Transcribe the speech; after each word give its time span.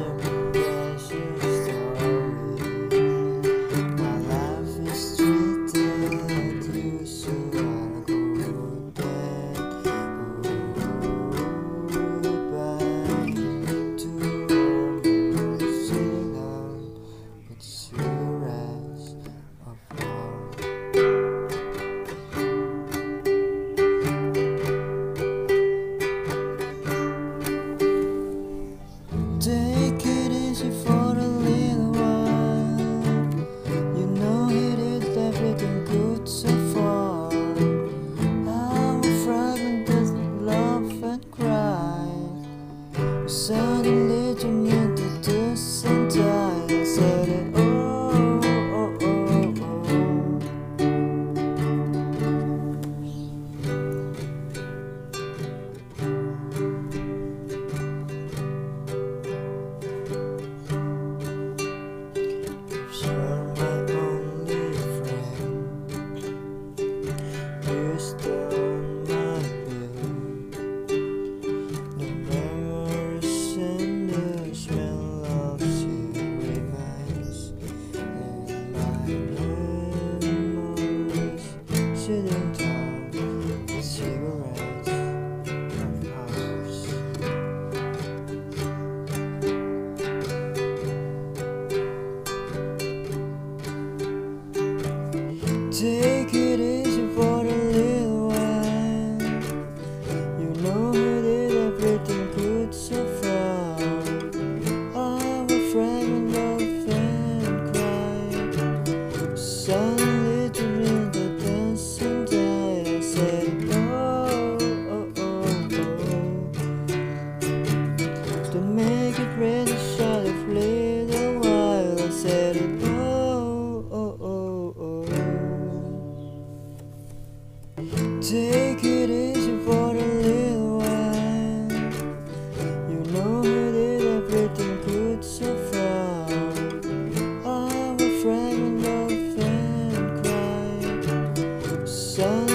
Jim. 0.00 0.29
take 95.80 96.34
it 96.34 96.60
easy 96.60 97.08
for 97.14 97.40
a 97.40 97.58
little 97.72 98.28
while. 98.28 99.22
You 100.38 100.50
know 100.60 100.90
we 100.90 101.22
did 101.22 101.52
everything 101.56 102.30
good 102.36 102.74
so 102.74 103.00
far. 103.22 103.80
Our 104.94 105.48
fragment 105.72 106.36
of 106.36 106.88
and 106.90 107.74
cry. 107.74 109.36
son. 109.36 109.99
Take 128.20 128.84
it 128.84 129.08
easy 129.08 129.58
for 129.64 129.96
a 129.96 130.04
little 130.04 130.76
while. 130.76 131.72
You 132.90 133.00
know 133.14 133.40
he 133.40 133.48
did 133.72 134.02
everything 134.04 134.76
good 134.84 135.24
so 135.24 135.56
far. 135.72 136.28
I'm 137.50 137.96
fragment 138.20 138.84
of 138.84 139.38
and 139.40 140.22
cry. 140.22 141.86
Sun 141.86 142.49